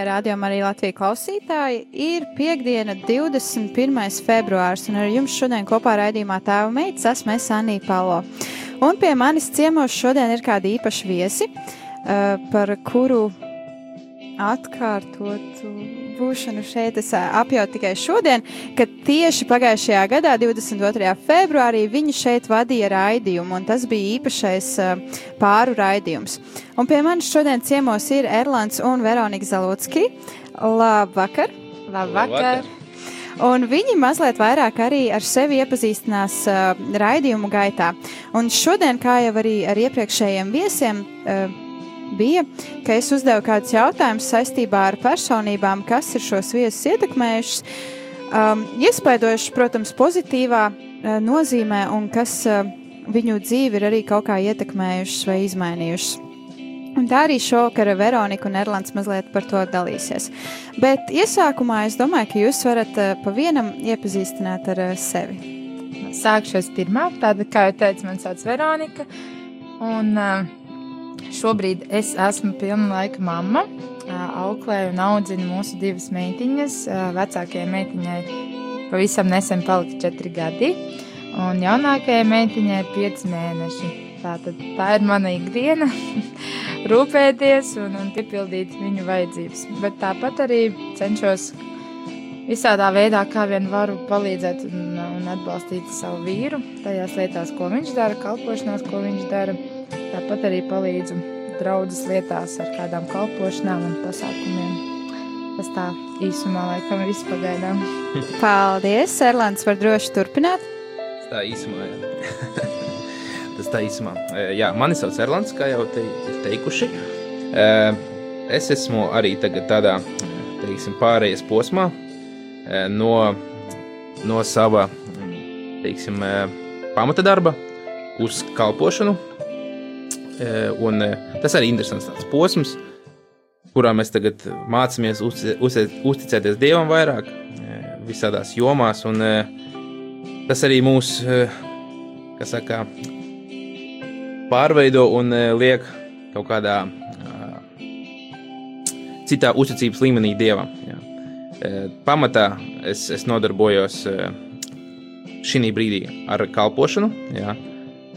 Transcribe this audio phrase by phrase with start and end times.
[0.00, 1.80] Mīļie rādījumi, arī Latvijas klausītāji!
[1.92, 3.98] Ir piekdiena, 21.
[4.24, 8.22] februārs, un ar jums šodien kopā raidījumā tēva meitas esmu es Anija Palo.
[8.80, 13.28] Un pie manis ciemos šodien ir kādi īpaši viesi, uh, par kuru
[14.40, 15.74] atkārtotu
[16.20, 18.44] būšanu šeit es apjautu tikai šodien,
[18.78, 21.14] kad tieši pagājušajā gadā, 22.
[21.26, 24.72] februārī, viņi šeit vadīja raidījumu, un tas bija īpašais
[25.40, 26.38] pāru raidījums.
[26.78, 30.08] Un pie manis šodien ciemos ir Erlands un Veronika Zalotski.
[30.60, 31.52] Labvakar!
[31.90, 32.68] Labvakar!
[33.40, 37.94] Un viņi mazliet vairāk arī ar sevi iepazīstinās uh, raidījumu gaitā.
[38.36, 41.69] Un šodien, kā jau arī ar iepriekšējiem viesiem, uh,
[42.18, 42.44] bija,
[42.86, 47.62] ka es uzdevu kādus jautājumus saistībā ar personībām, kas ir šos viesus ietekmējušas,
[48.30, 52.64] um, iespaidojuši, protams, pozitīvā uh, nozīmē, un kas uh,
[53.10, 56.18] viņu dzīvi ir arī kaut kā ietekmējušas vai izmainījušas.
[56.98, 60.26] Un tā arī šovakar Veronika un Erlands mazliet par to dalīsies.
[60.82, 65.38] Bet iesākumā es domāju, ka jūs varat uh, pa vienam iepazīstināt ar uh, sevi.
[66.16, 67.06] Sākšu es pirmā.
[67.22, 69.06] Tāda, kā jau teicu, man sauc Veronika.
[69.80, 70.48] Un uh,
[71.34, 73.64] šobrīd es esmu pilna laika mamma.
[74.10, 76.82] Auklēju un audzinu mūsu divas meitiņas.
[77.16, 78.20] Vecākajai meitiņai
[78.90, 80.74] pavisam nesen palika četri gadi.
[81.38, 83.90] Un jaunākajai meitiņai ir pieci mēneši.
[84.20, 85.86] Tātad, tā ir mana ikdiena,
[86.90, 89.62] rūpēties un, un piepildīt viņu vajadzības.
[89.80, 90.60] Bet tāpat arī
[90.98, 91.46] cenšos
[92.50, 97.94] visādā veidā, kā vien varu palīdzēt un, un atbalstīt savu vīru tajās lietās, ko viņš
[97.96, 99.56] dara, kalpošanās, ko viņš dara.
[99.90, 101.16] Tāpat arī palīdzu
[101.60, 104.76] draudzes lietās ar kādām kalpošanām un pasākumiem.
[105.58, 105.86] Tas tā
[106.24, 107.82] īsumā laikam viss pagaidām.
[108.42, 110.64] Paldies, Erlands, var droši turpināt.
[111.30, 112.12] Tā īsumā, jā.
[113.58, 114.14] Tas tā īsumā.
[114.56, 116.88] Jā, mani sauc Erlands, kā jau te ir teikuši.
[118.50, 119.98] Es esmu arī tagad tādā,
[120.62, 121.90] teiksim, pārējais posmā
[122.88, 123.12] no,
[124.24, 124.86] no sava,
[125.84, 126.24] teiksim,
[126.96, 127.52] pamata darba
[128.22, 129.14] uz kalpošanu.
[130.80, 131.02] Un
[131.42, 132.76] tas arī interesants tāds posms,
[133.74, 134.40] kurā mēs tagad
[134.72, 137.28] mācāmies uzti- uzti- uzticēties Dievam vairāk,
[138.08, 139.20] visādās jomās, un
[140.48, 141.20] tas arī mūs,
[142.38, 142.86] kas saka,
[144.50, 145.30] pārveido un
[145.60, 145.84] liek
[146.34, 146.80] kaut kādā
[149.30, 150.72] citā uzticības līmenī Dievam.
[150.88, 150.98] Jā.
[152.06, 154.06] Pamatā es, es nodarbojos
[155.46, 157.12] šī brīdī ar kalpošanu.
[157.36, 157.54] Jā.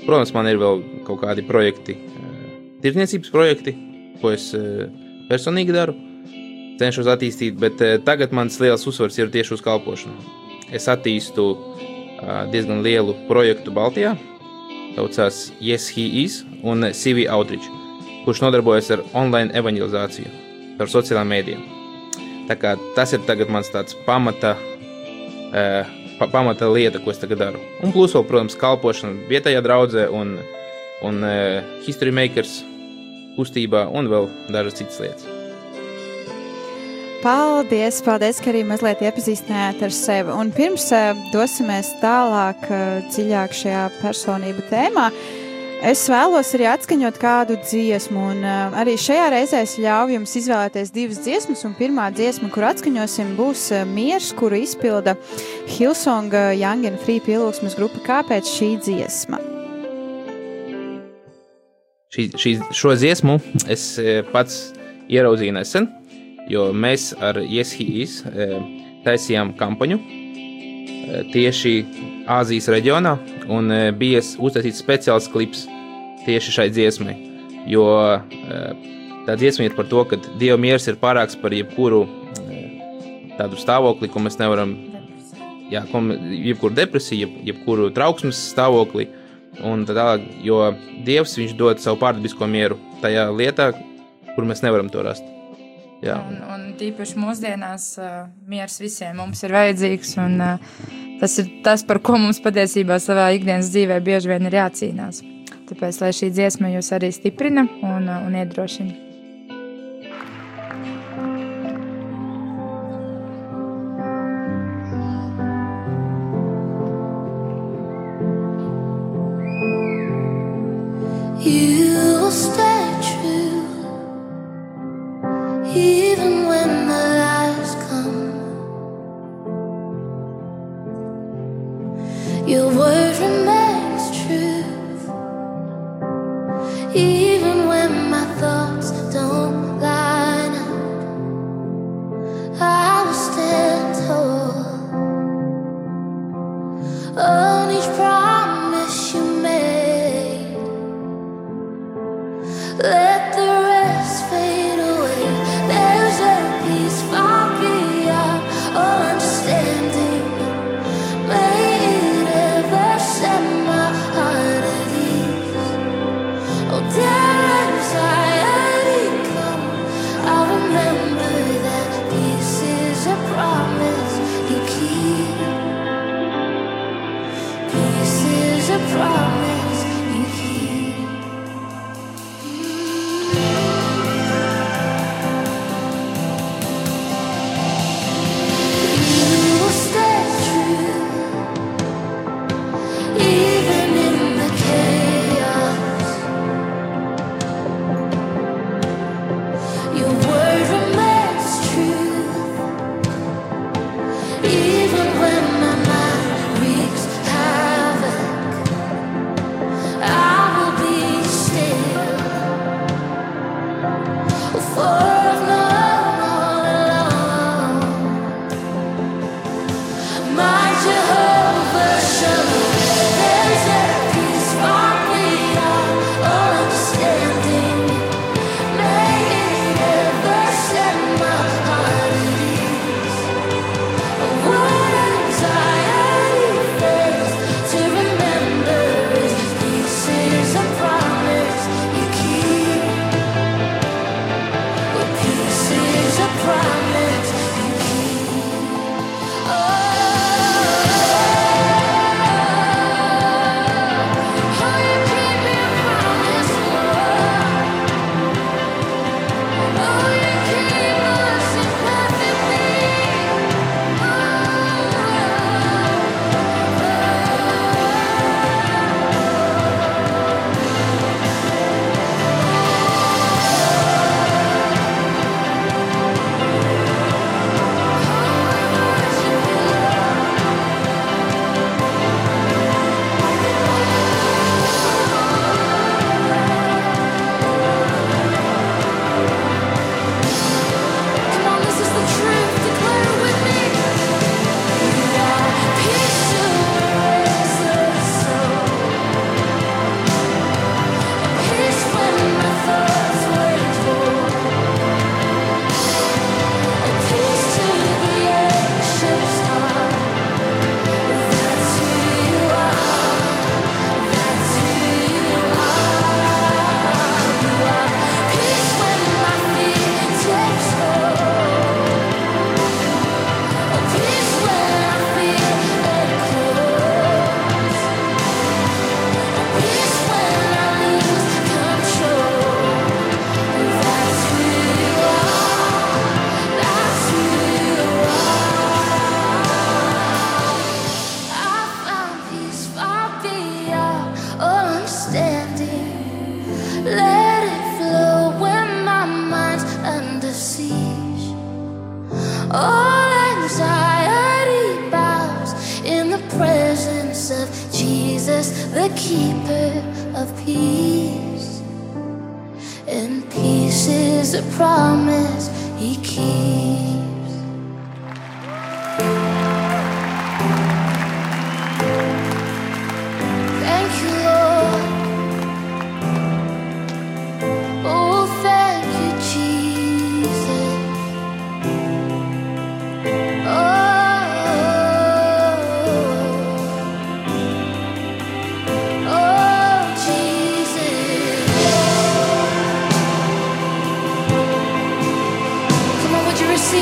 [0.04, 2.32] Protams, man ir vēl kaut kādi projekti, e,
[2.84, 3.76] tirdzniecības projekti,
[4.22, 4.90] ko es e,
[5.30, 5.96] personīgi daru,
[6.82, 10.40] cenšos attīstīt, bet e, tagad mans liels uzsvars ir tieši uz kalpošanu.
[10.74, 11.54] Es attīstu
[12.52, 14.16] diezgan lielu projektu Baltijā,
[14.96, 17.68] saucās Yes, He Is un CV Outreach,
[18.24, 20.32] kurš nodarbojas ar online evanģelizāciju
[20.78, 21.66] caur sociālajiem mēdījiem.
[22.50, 24.56] Tā kā tas ir tagad mans tāds pamata,
[25.54, 27.62] eh, pa, pamata lieta, ko es tagad daru.
[27.84, 30.38] Un plus vēl, protams, kalpošana vietējā draudzē un,
[31.04, 32.62] un eh, History Makers
[33.38, 35.30] kustībā un vēl dažas citas lietas.
[37.24, 40.34] Paldies, paldies, ka arī mazliet iepazīstinājāt ar sevi.
[40.36, 45.06] Un pirms uh, dosimies tālāk, uh, dziļāk šajā personību tēmā,
[45.84, 48.26] es vēlos arī atskaņot kādu dziesmu.
[48.34, 51.64] Un, uh, arī šajā reizē es ļauju jums izvēlēties divas dziesmas.
[51.68, 55.18] Un pirmā dziesma, kur atskaņosim, būs uh, Miers, kuru izpilda
[55.76, 58.02] Hilsonga Young and Free pielūgsmes grupa.
[58.08, 59.42] Kāpēc šī dziesma?
[62.14, 63.40] Šī, šī, šo dziesmu
[63.74, 64.68] es eh, pats
[65.10, 65.88] ieraudzīju nesen,
[66.46, 68.20] jo mēs ar Iesхīs
[69.02, 70.23] taisījām kampaņu eh,
[71.34, 71.74] tieši
[72.30, 73.18] Āzijas reģionā,
[73.52, 75.66] un eh, bija uztaisīts speciāls klips
[76.24, 77.16] tieši šai dziesmai.
[77.68, 78.86] Jo eh,
[79.28, 82.06] tā dziesma ir par to, ka Dieva miers ir pārāks par jebkuru
[82.48, 84.78] eh, tādu stāvokli, ko mēs nevaram,
[85.74, 89.10] jā, ko, jebkuru depresiju, jeb, jebkuru trauksmes stāvokli.
[89.68, 90.64] Un tā tālāk, jo
[91.06, 93.74] Dievs viņš dod savu pārdabisko mieru tajā lietā,
[94.34, 95.33] kur mēs nevaram to rast.
[96.04, 96.18] Jā.
[96.20, 100.18] Un, un tīpaši mūsdienās uh, miers visiem mums ir vajadzīgs.
[100.24, 100.82] Un, uh,
[101.22, 105.24] tas ir tas, par ko mums patiesībā savā ikdienas dzīvē bieži vien ir jācīnās.
[105.70, 109.13] Tāpēc, lai šī dziesma jūs arī stiprina un, uh, un iedrošina.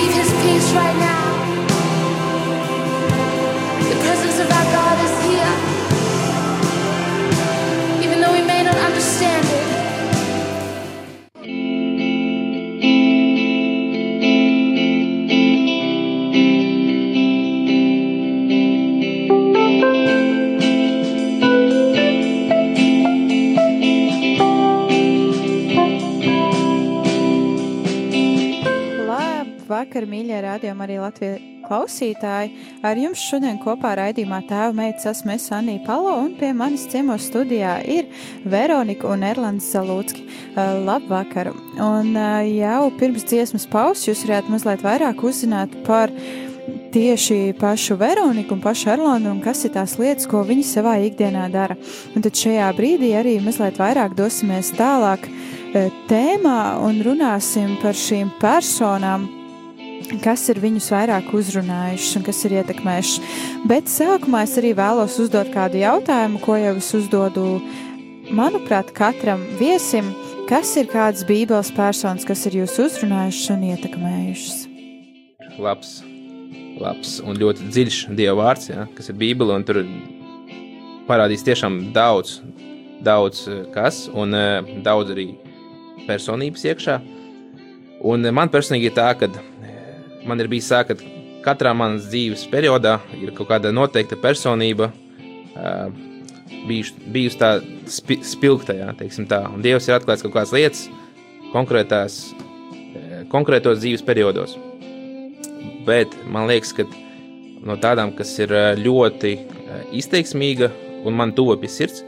[0.10, 1.41] His peace right now.
[30.52, 32.50] Rādījumi, arī Latvijas klausītāji.
[32.84, 37.30] Ar jums šodien kopā raidījumā tēva meitas esmu es Anija Palo, un pie manis ciemos
[37.30, 38.10] studijā ir
[38.44, 40.26] Veronika un Erlands Zalūcki.
[40.52, 41.54] Uh, labvakar!
[41.80, 46.12] Un uh, jau pirms dziesmas pauzes jūs varētu mazliet vairāk uzzināt par
[46.92, 51.48] tieši pašu Veroniku un pašu Erlandu un kas ir tās lietas, ko viņi savā ikdienā
[51.54, 51.80] dara.
[52.12, 55.32] Un tad šajā brīdī arī mazliet vairāk dosimies tālāk
[56.12, 59.30] tēmā un runāsim par šīm personām,
[60.24, 63.38] kas ir viņus vairāk uzrunājušas un kas ir ietekmējušas.
[63.70, 67.46] Bet sākumā es arī vēlos uzdot kādu jautājumu, ko jau es uzdodu,
[68.36, 70.12] manuprāt, katram viesim.
[70.52, 74.60] Kas ir kādas bībeles personas, kas ir jūs uzrunājušas un ietekmējušas?
[75.62, 76.02] labs,
[76.82, 79.56] labs un ļoti dziļš dieva vārds, ja, kas ir Bībele.
[79.56, 79.82] un Tur
[81.08, 82.40] parādīs tiešām daudz,
[83.04, 85.32] daudz eh, kas, un eh, daudz arī
[86.08, 87.00] personības iekšā.
[88.08, 89.30] Un eh, man personīgi ir tā, ka
[90.28, 90.98] man ir bijis tā, ka
[91.46, 94.92] katrā manas dzīves periodā ir kaut kāda noteikta personība.
[95.52, 95.92] Uh,
[96.68, 97.52] bijuši, bijusi tā
[97.90, 100.84] spi, spilgtajā, teiksim tā, un Dievs ir atklājis kaut kādas lietas
[101.52, 102.20] konkrētās,
[103.32, 104.56] konkrētos dzīves periodos.
[105.88, 106.86] Bet man liekas, ka
[107.66, 109.36] no tādām, kas ir ļoti
[109.98, 110.72] izteiksmīga
[111.08, 112.04] un man tuva pie sirds,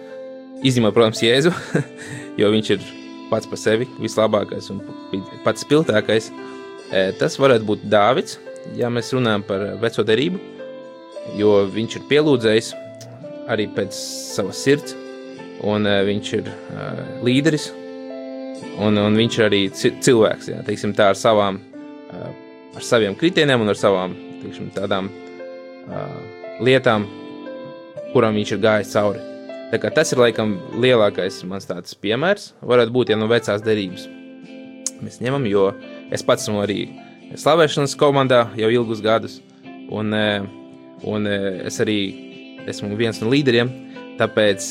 [0.63, 1.51] izņemot, protams, Jēzu,
[2.39, 2.89] jo viņš ir
[3.31, 4.83] pats par sevi vislabākais un
[5.45, 6.29] pats spilgtākais.
[6.29, 6.62] Eh,
[7.19, 8.37] Tas varētu būt Dāvids,
[8.77, 10.41] ja mēs runājam par veco derību,
[11.39, 12.73] jo viņš ir pielūdzējis
[13.53, 13.97] arī pēc
[14.35, 14.93] savas sirds,
[15.65, 16.51] un viņš ir
[17.25, 17.69] līderis,
[18.83, 21.57] un, un viņš ir arī ci- cilvēks, jā, teiksim, tā ar savām,
[22.13, 26.17] ar saviem kritieniem un ar savām teiksim, tādām uh,
[26.63, 27.05] lietām,
[28.13, 29.21] kurām viņš ir gājis cauri.
[29.71, 34.05] Tā kā tas ir laikam lielākais mans tāds piemērs, varētu būt ja no vecās derības.
[35.03, 35.71] Mēs ņemam, jo
[36.11, 36.87] es pats esmu arī
[37.39, 39.39] slavēšanas komandā jau ilgus gadus,
[39.89, 40.43] un, eh,
[41.03, 41.97] un eh, es arī
[42.69, 43.71] esmu viens no līderiem,
[44.19, 44.67] tāpēc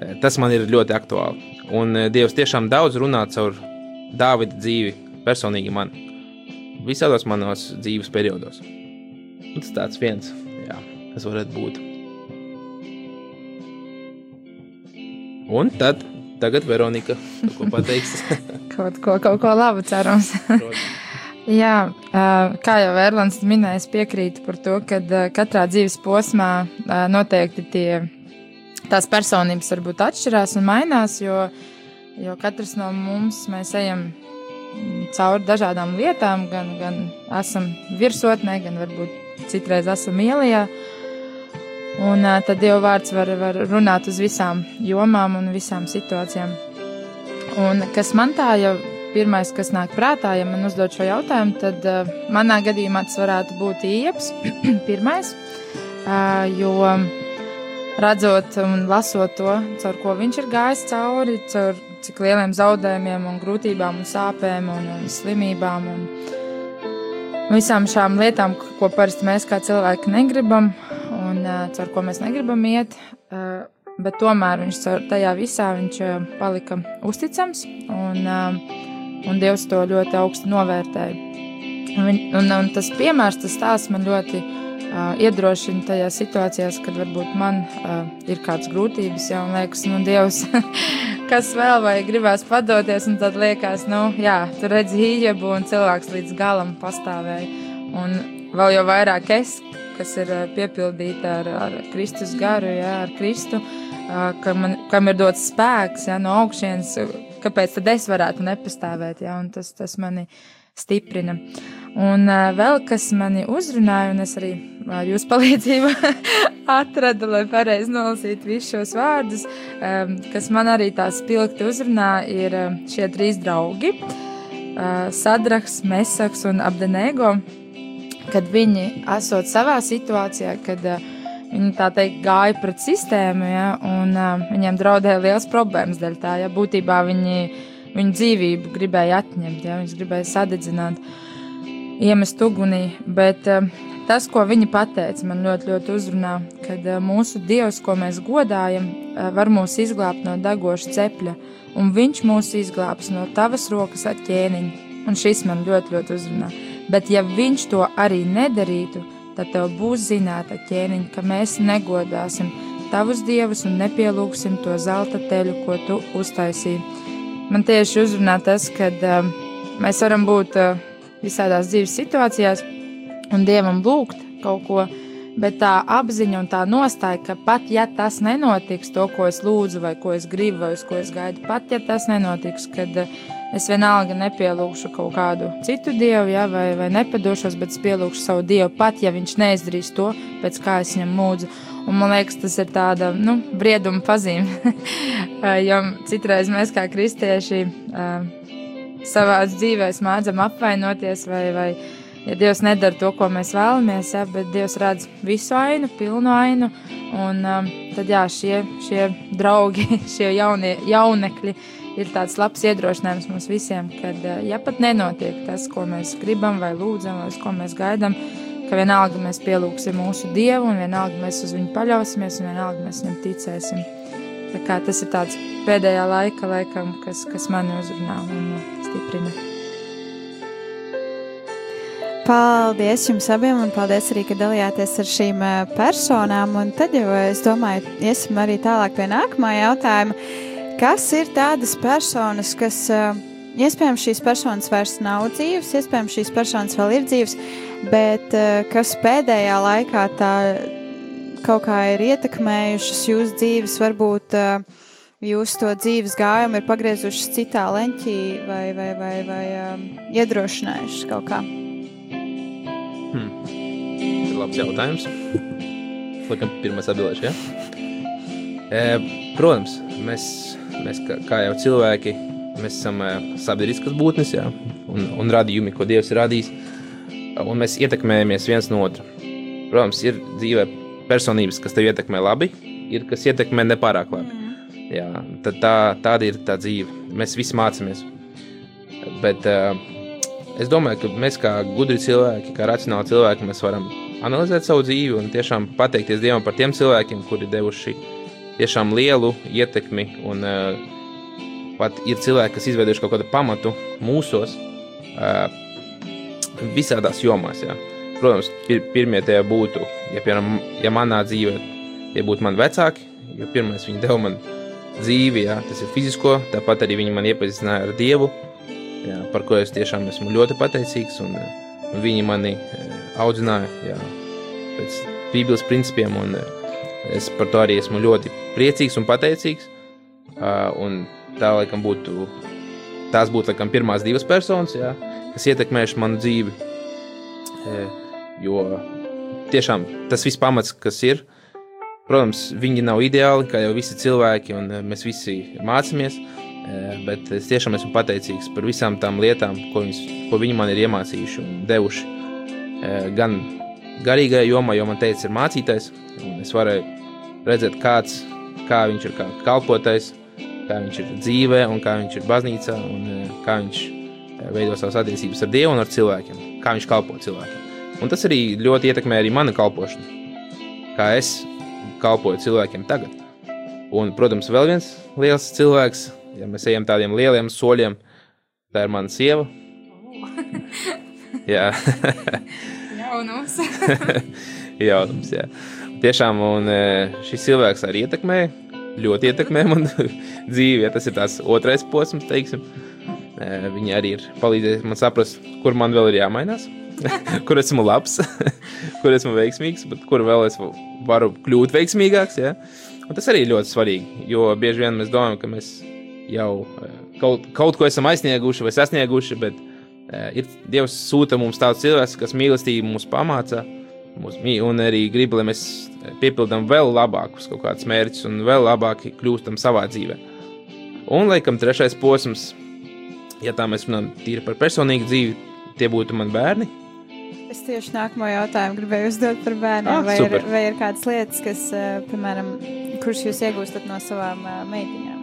[0.00, 1.50] eh, tas man ir ļoti aktuāli.
[1.72, 3.56] Un Dievs tiešām daudz runā caur
[4.12, 4.92] Dāvida dzīvi,
[5.24, 5.88] personīgi man,
[6.84, 8.60] visādos manos dzīves periodos.
[8.60, 10.30] Un Tas tāds viens,
[10.66, 10.76] jā,
[11.14, 11.80] kas varētu būt.
[15.52, 16.00] Un tad,
[16.42, 17.16] tagad Veronika,
[17.56, 18.18] ko pateiks.
[18.74, 20.30] Kaut ko, kaut ko labu cerams.
[21.44, 22.22] Jā, ā,
[22.62, 27.64] kā jau Erlands minēja, es piekrītu par to, ka ā, katrā dzīves posmā ā, noteikti
[27.72, 27.88] tie,
[28.86, 31.48] tās personības varbūt atšķirās un mainās, jo,
[32.22, 37.02] jo katrs no mums mēs ejam mm, cauri dažādām lietām, gan, gan
[37.42, 37.68] esam
[38.00, 40.64] virsotnē, gan varbūt citreiz esam ielijā.
[42.00, 46.54] Un tad Dieva vārds var, var runāt uz visām jomām un visām situācijām.
[47.60, 48.72] Un kas man tā jau
[49.12, 53.58] pirmais, kas nāk prātā, ja man uzdod šo jautājumu, tad uh, manā gadījumā tas varētu
[53.60, 54.30] būt ieps,
[54.88, 55.34] pirmais,
[56.06, 56.72] uh, jo
[58.00, 63.40] redzot un lasot to, caur ko viņš ir gājis cauri, caur cik lieliem zaudējumiem un
[63.42, 66.06] grūtībām un sāpēm un, un slimībām un
[67.50, 70.70] visām šām lietām, ko parasti mēs kā cilvēki negribam
[71.16, 71.42] un
[71.76, 72.96] caur ko mēs negribam iet.
[74.02, 74.78] Bet tomēr viņš
[75.10, 75.98] tajā visā viņš
[76.38, 78.24] palika uzticams, un,
[79.28, 81.28] un Dievs to ļoti augstu novērtēja.
[81.92, 84.40] Un, un, un tas piemērs, tas stāsts man ļoti
[84.92, 90.42] uh, iedrošina tajās situācijās, kad varbūt man uh, ir kādas grūtības, jau liekas, nu, Dievs,
[91.32, 96.12] kas vēl vai gribēs padoties, un tad liekas, nu, jā, tu redzi īņķebu, un cilvēks
[96.12, 97.48] līdz galam pastāvēja.
[97.92, 98.16] Un
[98.56, 99.58] vēl jau vairāk es,
[99.98, 103.60] kas ir ā, piepildīta ar, ar Kristus garu, jā, ar Kristu,
[104.08, 106.96] ā, kam, man, kam ir dots spēks jā, no augšienes,
[107.44, 110.26] kāpēc tad es varētu nepastāvēt, jā, un tas, tas mani
[110.78, 111.36] stiprina.
[111.92, 112.24] Un
[112.56, 114.52] vēl kas mani uzrunāja, un es arī
[114.88, 115.90] ar jūsu palīdzību
[116.80, 119.44] atradu, lai pareizi nolasītu visus šos vārdus,
[120.32, 122.56] kas man arī tā spilgti uzrunā, ir
[122.90, 123.92] šie trīs draugi
[125.12, 127.34] Sadraks, Mesaks un Abdenego,
[128.32, 130.80] kad viņi esot savā situācijā, kad
[131.52, 134.16] viņi tā teikt gāja pret sistēmu, ja, un
[134.48, 137.36] viņiem draudēja liels problēmas dēļ tā, ja būtībā viņi
[137.96, 141.00] viņu dzīvību gribēja atņemt, ja, viņas gribēja sadedzināt.
[142.02, 142.96] iemest ugunī.
[143.06, 143.68] Bet uh,
[144.08, 146.34] tas, ko viņi pateica, man ļoti, ļoti uzrunā,
[146.66, 151.36] kad uh, mūsu dievs, ko mēs godājam, uh, var mūs izglābt no degoša cepļa,
[151.78, 154.90] un viņš mūs izglābs no tavas rokas ar ķēniņu.
[155.08, 156.50] Un šis man ļoti, ļoti uzrunā.
[156.90, 159.02] Bet, ja viņš to arī nedarītu,
[159.36, 162.52] tad tev būs zināta ķēniņa, ka mēs negodāsim
[162.92, 167.01] tavus dievus un nepielūgsim to zelta teļu, ko tu uztaisīji.
[167.50, 169.30] Man tieši uzrunā tas, ka uh,
[169.82, 170.80] mēs varam būt uh,
[171.22, 172.62] visādās dzīves situācijās
[173.32, 174.86] un dievam lūgt kaut ko,
[175.40, 179.82] bet tā apziņa un tā nostāja, ka pat ja tas nenotiks, to, ko es lūdzu,
[179.84, 183.20] vai ko es gribu, vai uz ko es gaidu, pat ja tas nenotiks, kad uh,
[183.52, 188.44] es vienalga nepielūgšu kaut kādu citu dievu, ja, vai, vai nepadošos, bet es pielūgšu savu
[188.46, 190.10] dievu, pat ja viņš neizdarīs to,
[190.42, 191.50] pēc kā es viņam mūdzu.
[191.82, 194.74] Un man liekas, tas ir tāda nu, brieduma pazīme.
[195.68, 197.64] jo citreiz mēs, kā kristieši,
[199.08, 201.68] savā dzīvē mēdzam apvainoties, vai, vai
[202.22, 206.70] ja Dievs nedara to, ko mēs vēlamies, ja, bet Dievs redz visu ainu, pilnu ainu.
[207.18, 207.42] Un,
[207.96, 211.56] tad jā, šie, šie draugi, šie jaunie, jaunekļi
[212.00, 214.12] ir tāds labs iedrošinājums mums visiem, ka,
[214.46, 218.16] ja pat nenotiek tas, ko mēs gribam, vai lūdzam, vai uz ko mēs gaidām,
[218.70, 223.02] ka vienalga mēs pielūgsim mūsu Dievu, un vienalga mēs uz viņu paļausimies, un vienalga mēs
[223.04, 223.86] viņam ticēsim.
[224.52, 228.52] Tā kā tas ir tāds pēdējā laika, laikam, kas, kas mani uzrunā un
[228.84, 229.32] stiprina.
[232.22, 236.54] Paldies jums abiem, un paldies arī, ka dalījāties ar šīm eh, personām.
[236.60, 240.14] Un tad jau es domāju, iesim arī tālāk pie nākamā jautājuma.
[240.82, 243.18] Kas ir tādas personas, kas eh,
[243.54, 247.36] iespējams šīs personas vairs nav dzīves, iespējams šīs personas vēl ir dzīves,
[247.92, 250.32] bet eh, kas pēdējā laikā tā
[251.46, 254.34] kaut kā ir ietekmējušas jūsu dzīves, varbūt
[255.22, 258.18] jūs to dzīves gājumu ir pagriezušas citā leņķī
[258.50, 259.44] vai, vai, vai, vai
[260.18, 261.38] iedrošinājušas kaut kā?
[263.14, 263.30] Hmm.
[263.46, 265.06] Tas ir labs jautājums.
[266.26, 267.91] Laikam, pirmais atbildēšu, ja?
[269.36, 269.74] Protams,
[270.06, 270.22] mēs,
[270.80, 272.14] mēs kā, jau cilvēki,
[272.62, 273.02] mēs esam
[273.40, 274.46] sabiedriskas būtnes, jā,
[274.88, 276.48] un, un radījumi, ko Dievs ir radījis,
[277.42, 279.04] un mēs ietekmējamies viens no otra.
[279.72, 280.66] Protams, ir dzīvē
[281.10, 282.48] personības, kas tev ietekmē labi,
[282.92, 284.40] ir kas ietekmē nepārāk labi.
[284.92, 285.08] Jā,
[285.44, 287.12] tad tā, tāda ir tā dzīve.
[287.16, 288.02] Mēs visi mācāmies.
[289.22, 289.72] Bet uh,
[290.60, 293.88] es domāju, ka mēs kā gudri cilvēki, kā racionāli cilvēki, mēs varam
[294.22, 297.96] analizēt savu dzīvi un tiešām pateikties Dievam par tiem cilvēkiem, kuri devuši
[298.62, 300.06] tiešām lielu ietekmi.
[300.28, 300.78] Un, uh,
[301.80, 304.54] pat ir cilvēki, kas izveidojuši kaut kādu pamatu mūsos,
[305.16, 305.46] uh,
[306.76, 307.62] visādās jomās.
[307.64, 307.76] Jā.
[308.20, 309.82] Protams, pir pirmie tie būtu,
[310.14, 311.56] ja, piemēram, ja manā dzīvē
[312.12, 314.38] tie būtu mani vecāki, jo pirmais viņi deva man
[315.00, 318.28] dzīvi, jā, tas ir fizisko, tāpat arī viņi man iepazīstināja ar Dievu,
[319.08, 321.34] jā, par ko es tiešām esmu ļoti pateicīgs, un,
[321.90, 322.54] un viņi mani
[323.22, 323.98] audzināja jā,
[324.76, 325.00] pēc
[325.32, 326.36] Bībeles principiem, un
[327.10, 329.68] es par to arī esmu ļoti priecīgs un pateicīgs,
[330.78, 331.02] un
[331.40, 332.28] tā laikam būtu,
[333.14, 334.94] tās būtu laikam pirmās divas personas, jā,
[335.34, 336.54] kas ietekmējuši manu dzīvi,
[338.46, 338.64] jo
[339.52, 341.24] tiešām tas viss pamats, kas ir,
[342.12, 346.18] Protams, viņi nav ideāli, kā jau visi cilvēki, un mēs visi mācāmies.
[347.06, 350.82] Bet es tiešām esmu pateicīgs par visām tām lietām, ko, viņas, ko viņi man ir
[350.84, 352.04] iemācījuši un devuši.
[353.16, 353.38] Gan
[354.06, 355.90] garīgajā jomā, jo man teica, ir mācītājs.
[356.42, 356.84] Es varēju
[357.46, 358.20] redzēt, kāds,
[358.68, 360.12] kā viņš ir kā kalpotais,
[360.68, 363.82] kā viņš ir dzīvē, un kā viņš ir baznīcā, un kā viņš
[364.52, 367.68] veido savas attiecības ar Dievu un ar cilvēkiem, kā viņš kalpo cilvēkiem.
[368.02, 370.20] Un tas arī ļoti ietekmē arī mana kalpošanu.
[370.96, 371.42] Kā es
[372.02, 373.12] kalpoju cilvēkiem tagad.
[373.92, 374.88] Un, protams, vēl viens
[375.20, 376.06] liels cilvēks,
[376.40, 377.98] ja mēs ejam tādiem lieliem soļiem,
[378.72, 379.46] tā ir mana sieva.
[381.54, 381.68] jā,
[383.22, 383.54] Jaunums.
[384.82, 385.30] jautājums.
[385.30, 385.46] Jā.
[386.02, 386.82] Tiešām, un e,
[387.28, 388.38] šis cilvēks arī ietekmē,
[389.02, 389.86] ļoti ietekmē man
[390.52, 390.82] dzīvi.
[390.82, 392.64] Ja tas ir tās otrais posms, teiksim.
[393.38, 396.66] E, Viņi arī ir palīdzējuši man saprast, kur man vēl ir jāmainās,
[397.46, 398.18] kur esmu labs,
[399.04, 400.58] kur esmu veiksmīgs, bet kur vēl es
[401.06, 402.40] varu kļūt veiksmīgāks.
[402.42, 402.56] Ja?
[403.06, 405.76] Un tas arī ir ļoti svarīgi, jo bieži vien mēs domājam, ka mēs
[406.32, 406.90] jau e,
[407.22, 409.68] kaut, kaut ko esam aizsnieguši vai sasnieguši, bet
[410.10, 413.64] ir Dievs sūta mums tāds cilvēks, kas mīlestību mums pamāca.
[414.20, 415.62] Mūs, un arī grib, lai mēs
[416.20, 420.18] piepildām vēl labākus kaut kādus mērķus un vēl labāk kļūstam savā dzīvē.
[421.12, 422.50] Un, laikam, trešais posms,
[423.42, 425.34] ja tā mēs runājam tīri par personīgu dzīvi,
[425.80, 426.68] tie būtu mani bērni.
[427.52, 429.90] Es tieši nākamo jautājumu gribēju uzdot par bērniem.
[429.92, 430.46] Ah, vai, ir, super.
[430.48, 432.54] vai ir kādas lietas, kas, eh, piemēram,
[433.02, 435.18] kuras jūs iegūstat no savām eh, meitiņām?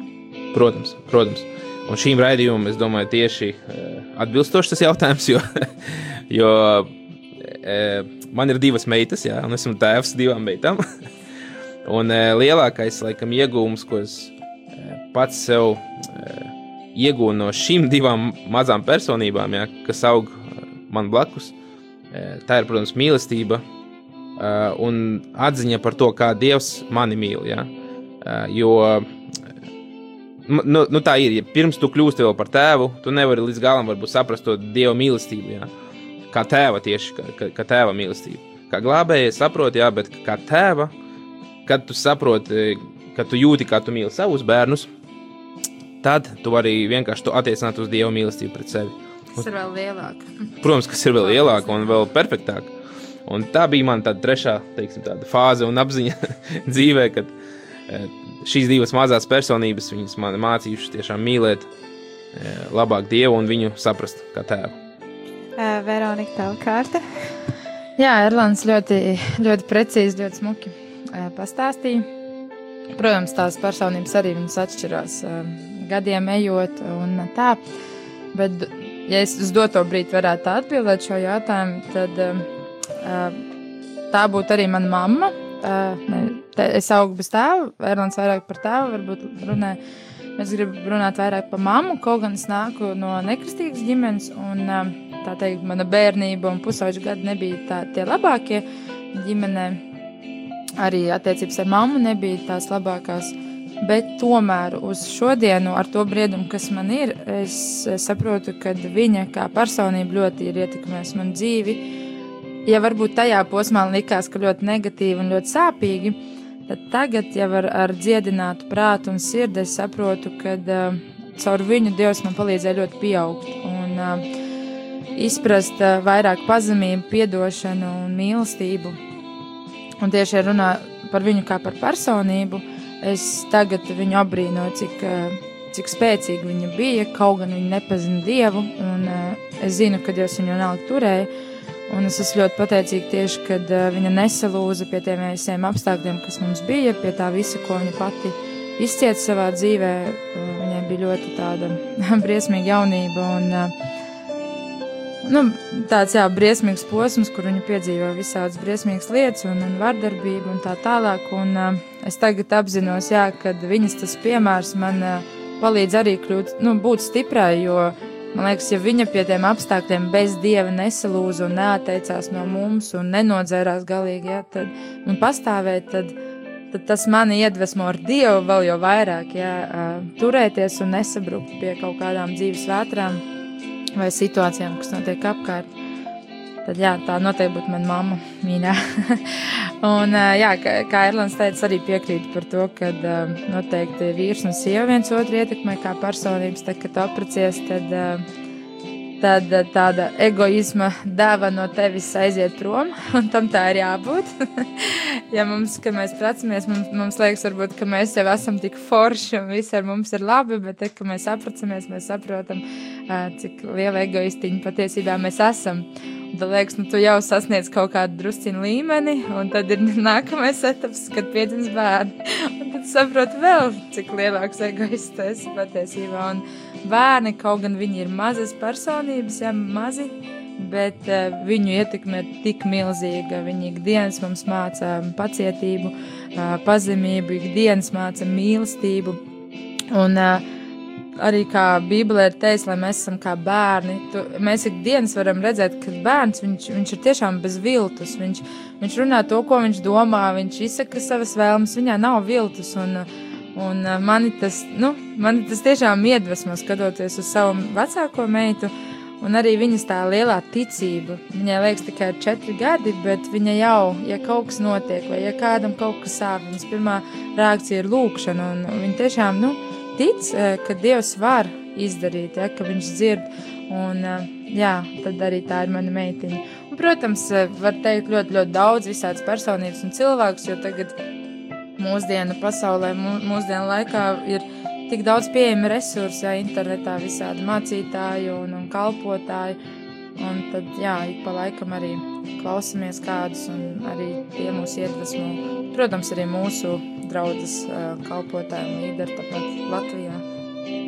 [0.54, 1.42] Protams, protams.
[1.90, 5.40] Un šīm raidījumam, es domāju, tieši uh, atbilstoši tas jautājums, jo,
[6.40, 6.50] jo
[7.64, 7.78] e,
[8.36, 10.78] man ir divas meitas, jā, un esmu tēvs divām meitām.
[12.00, 14.20] un e, lielākais, laikam, iegūms, ko es
[15.16, 15.74] pats sev
[17.00, 20.30] iegūnu no šīm divām mazām personībām, jā, kas aug
[20.94, 21.50] man blakus,
[22.48, 23.60] tā ir, protams, mīlestība
[24.80, 27.44] un atziņa par to, kā Dievs mani mīl.
[27.50, 27.66] Jā.
[28.54, 28.72] Jo
[30.50, 31.36] nu, nu tā ir.
[31.40, 35.58] Ja pirms tu kļūsti par tēvu, tu nevari līdz galam saprast to dieva mīlestību.
[35.60, 35.70] Jā.
[36.34, 38.46] Kā tēva tieši, kā, kā, kā tēva mīlestību.
[38.70, 40.90] Kā glābēji saproti, jā, bet kā tēva,
[41.70, 42.76] kad tu saproti,
[43.18, 44.86] ka tu jūti, kā tu mīli savus bērnus,
[46.06, 49.08] tad tu vari vienkārši to attiecināt uz dieva mīlestību pret sevi.
[49.36, 50.22] Tas ir vēl lielāk.
[50.64, 52.78] Protams, kas ir vēl lielāka un vēl perfektāka.
[53.30, 56.30] Un tā bija mana trešā teiksim, fāze un apziņa
[56.74, 57.59] dzīvē, kad eh,
[58.50, 64.22] šīs divas mazās personības viņas man mācījušas tiešām mīlēt eh, labāk Dievu un viņu saprast
[64.36, 64.72] kā tēvu.
[65.60, 67.02] Uh, Veronika, tava kārta.
[68.00, 68.98] Jā, Erlands ļoti,
[69.44, 72.00] ļoti precīzi, ļoti smuki eh, pastāstīja.
[72.96, 75.50] Protams, tās personības arī viņas atšķirās eh,
[75.90, 77.52] gadiem ejot un tā.
[78.40, 78.64] Bet,
[79.12, 83.38] ja es uz doto brīdi varētu atbildēt šo jautājumu, tad eh,
[84.16, 85.34] tā būtu arī mana mamma.
[85.64, 86.20] Eh, ne,
[86.56, 89.74] te, es augu bez tēva, Erlands vairāk par tēvu varbūt runē.
[90.40, 94.94] Es gribu runāt vairāk par mammu, kaut gan es nāku no nekristīgas ģimenes, un eh,
[95.26, 98.64] tā teikt, mana bērnība un pusauģa gadi nebija tā, tie labākie
[99.28, 99.68] ģimenē.
[100.80, 103.34] Arī attiecības ar mammu nebija tās labākās.
[103.88, 107.54] Bet tomēr uz šodienu, ar to briedumu, kas man ir, es
[108.02, 111.76] saprotu, ka viņa kā personība ļoti ir ietekmējusi manu dzīvi.
[112.70, 116.12] Ja varbūt tajā posmā likās, ka ļoti negatīvi un ļoti sāpīgi,
[116.68, 121.00] tad tagad jau ar, ar dziedinātu prātu un sirdi es saprotu, ka uh,
[121.42, 124.28] caur viņu Dievs man palīdzēja ļoti pieaugt un uh,
[125.18, 128.94] izprast uh, vairāk pazemību, piedošanu un mīlestību.
[130.04, 130.72] Un tieši ja runā
[131.10, 132.62] par viņu kā par personību,
[133.02, 135.06] es tagad viņu apbrīnoju, cik,
[135.74, 139.10] cik spēcīga viņa bija, kaut gan viņa nepazina Dievu, un
[139.58, 141.48] es zinu, ka Dievs viņu vienalga turēja.
[141.98, 146.38] Un es esmu ļoti pateicīga tieši, kad uh, viņa nesalūza pie tiem visiem apstākļiem, kas
[146.44, 148.34] mums bija, pie tā visa, ko viņa pati
[148.84, 149.94] izcieta savā dzīvē.
[150.10, 151.72] Uh, viņai bija ļoti tāda
[152.26, 153.80] briesmīga jaunība un uh,
[155.34, 155.44] nu,
[155.90, 160.76] tāds jā, briesmīgs posms, kur viņa piedzīvoja visādas briesmīgas lietas un, un vardarbību un tā
[160.84, 161.26] tālāk.
[161.36, 165.02] Un, es tagad apzinos, jā, ka viņas tas piemērs man
[165.60, 167.90] palīdz arī kļūt, nu, būt stiprai, jo
[168.36, 173.10] Man liekas, ja viņa pie tiem apstākļiem bez dieva nesalūza un neatteicās no mums un
[173.16, 174.70] nenodzērās galīgi, ja, tad,
[175.10, 176.12] un pastāvēt, tad,
[176.74, 179.54] tad tas mani iedvesmo ar dievu vēl jau vairāk, ja,
[180.22, 183.20] turēties un nesabrukt pie kaut kādām dzīves vētrām
[183.98, 185.78] vai situācijām, kas notiek apkārt.
[186.68, 188.78] Tad jā, tā noteikti būtu mana mamma mīļā.
[189.86, 192.92] un, jā, kā, Erlands teica, arī piekrīt par to, ka
[193.54, 196.66] noteikti vīrs un sieva viens otru ietekmē kā personības.
[196.68, 197.94] Tad, kad aprecies, tad,
[199.20, 204.34] tad tāda egoisma deva no tevis aiziet prom, un tam tā ir jābūt.
[205.38, 209.40] ja mums, kad mēs precamies, mums, mums liekas, varbūt, ka mēs jau esam tik forši
[209.42, 212.64] un viss ar mums ir labi, bet tad, kad mēs aprecamies, mēs saprotam,
[213.10, 215.84] cik liela egoistiņa patiesībā mēs esam.
[216.30, 220.62] Un tad liekas, nu, tu jau sasniedz kaut kādu drusciņu līmeni, un tad ir nākamais
[220.68, 222.28] etaps, kad piedzimst bērni.
[222.50, 226.28] Un tad saproti vēl, cik lielāks egoists tu esi patiesībā.
[226.36, 226.44] Un
[226.92, 230.06] bērni, kaut gan viņi ir mazas personības, jā, mazi,
[230.70, 233.42] bet uh, viņu ietekme ir tik milzīga.
[233.48, 239.18] Viņi ikdienas mums māca pacietību, uh, pazemību, ikdienas māca mīlestību.
[239.98, 240.59] Un, uh,
[241.24, 243.96] arī kā Bībelē ir teicis, lai mēs esam kā bērni.
[244.14, 248.16] Tu, mēs ikdienas varam redzēt, ka bērns viņš, viņš ir tiešām bez viltus.
[248.20, 248.44] Viņš,
[248.82, 252.76] viņš runā to, ko viņš domā, viņš izsaka savas vēlmes, viņā nav viltus.
[252.80, 253.02] Un,
[253.60, 258.72] un mani, tas, nu, mani tas tiešām iedvesmo skatoties uz savu vecāko meitu.
[259.20, 261.18] Un arī viņas tā lielā ticība.
[261.34, 265.74] Viņai liekas tikai četri gadi, bet viņa jau, ja kaut kas notiek, vai ja kādam
[265.76, 267.02] kaut kas sāp, viņas pirmā
[267.36, 268.48] reakcija ir lūkšana.
[268.70, 269.52] Viņa tiešām, nu,
[270.00, 270.32] tic,
[270.66, 273.40] ka Dievs var izdarīt, ja, ka viņš dzird.
[273.70, 274.02] Un,
[274.50, 276.42] jā, tad arī tā ir mana meitiņa.
[276.72, 277.28] Un, protams,
[277.62, 280.96] var teikt ļoti, ļoti daudz visādas personības un cilvēkus, jo tagad
[281.80, 284.46] mūsdienu pasaulē, mūsdienu laikā ir
[284.90, 289.60] tik daudz pieejami resursi, ja internetā visādi mācītāji un, un kalpotāji.
[290.20, 291.94] Un tad, jā, ik pa laikam arī
[292.42, 295.70] klausamies kādus, un arī tie mūs iedvesmo.
[295.78, 296.74] Protams, arī mūsu
[297.10, 297.62] draudzes
[298.08, 299.44] kalpotāji un līderi tāpat
[299.74, 300.18] Latvijā.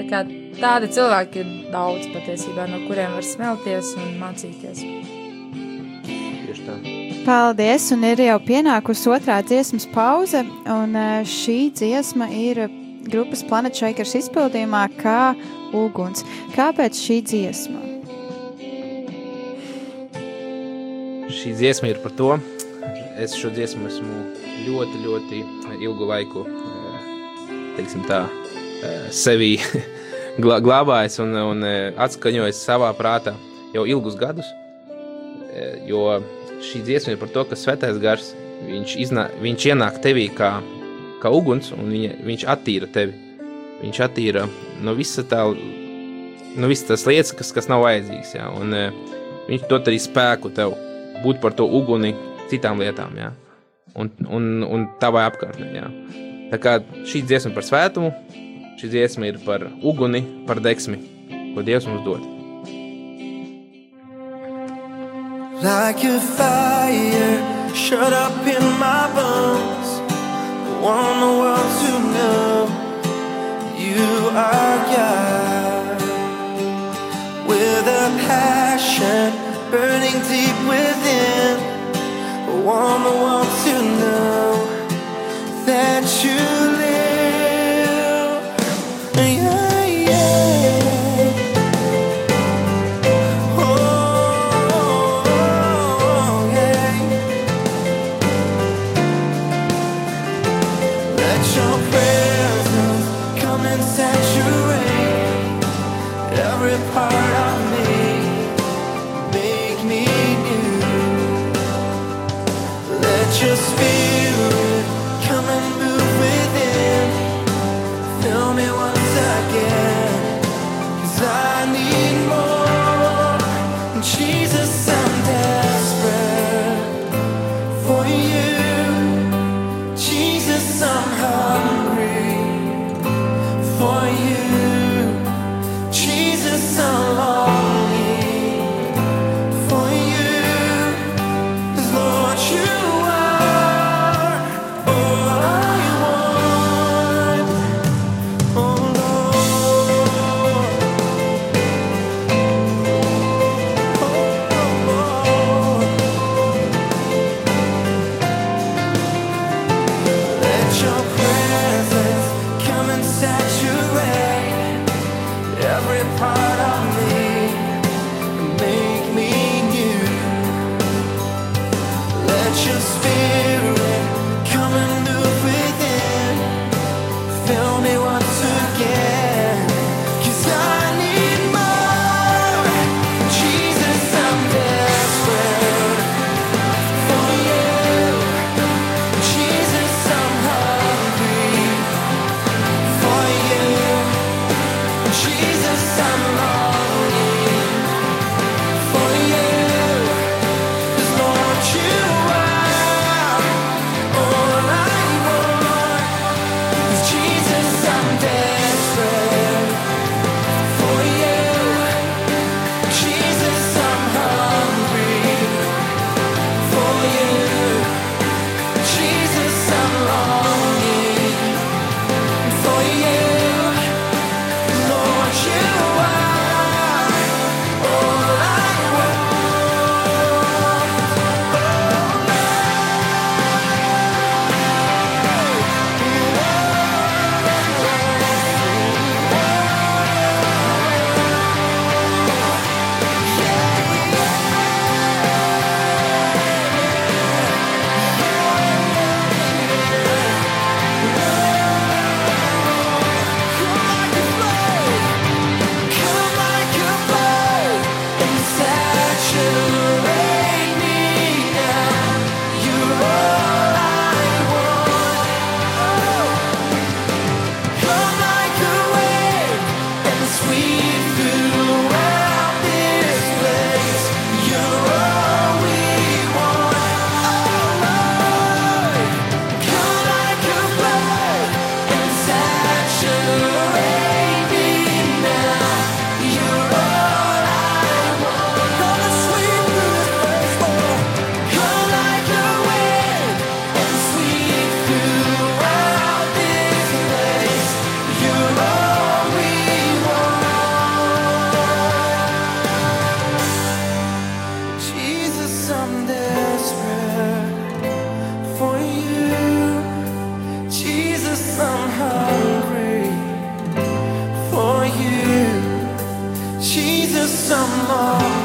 [0.01, 0.19] Tā kā
[0.62, 4.86] tādi cilvēki ir daudz patiesībā, no kuriem var smelties un mācīties.
[7.25, 10.97] Paldies, un ir jau pienākusi otrā dziesmas pauze, un
[11.29, 12.65] šī dziesma ir
[13.12, 15.34] grupas Planet Shakers izpildījumā kā
[15.77, 16.25] uguns.
[16.55, 17.81] Kāpēc šī dziesma?
[21.31, 22.36] Šī dziesma ir par to.
[23.21, 25.41] Es šo dziesmu esmu ļoti, ļoti
[25.82, 28.26] ilgu laiku, eh, tā,
[28.84, 29.56] eh, sevi
[30.39, 33.36] glābājis un, un eh, atskaņojis savā prātā
[33.74, 34.47] jau ilgus gadus.
[35.52, 36.21] Eh, Jo
[36.62, 38.32] šī dziesma ir par to, ka svētais gars,
[38.67, 40.54] viņš, iznā, viņš ienāk tevī kā,
[41.21, 43.17] kā uguns un viņa, viņš attīra tevi.
[43.82, 44.45] Viņš attīra
[44.86, 45.41] no visa tā,
[46.56, 48.36] no visas tās lietas, kas, kas nav vajadzīgas.
[48.38, 48.91] Jā, un eh,
[49.50, 50.76] viņš dod arī spēku tev
[51.26, 52.13] būt par to uguni
[52.52, 53.17] citām lietām.
[53.17, 53.32] Jā.
[53.95, 55.71] Un, un, un tavai apkārtnē.
[55.75, 55.88] Jā.
[56.51, 56.77] Tā kā
[57.08, 58.12] šī dziesma ir par svētumu,
[58.80, 60.99] šī dziesma ir par uguni, par deksmi,
[61.56, 62.23] ko Dievs mums dod.
[65.62, 69.89] Like a fire shut up in my bones.
[70.82, 72.65] Want the world to know
[73.77, 76.01] you are God.
[77.47, 79.30] With a passion
[79.69, 81.61] burning deep within,
[82.63, 84.54] Want the world to know
[85.65, 86.81] that you
[317.52, 318.40] some more.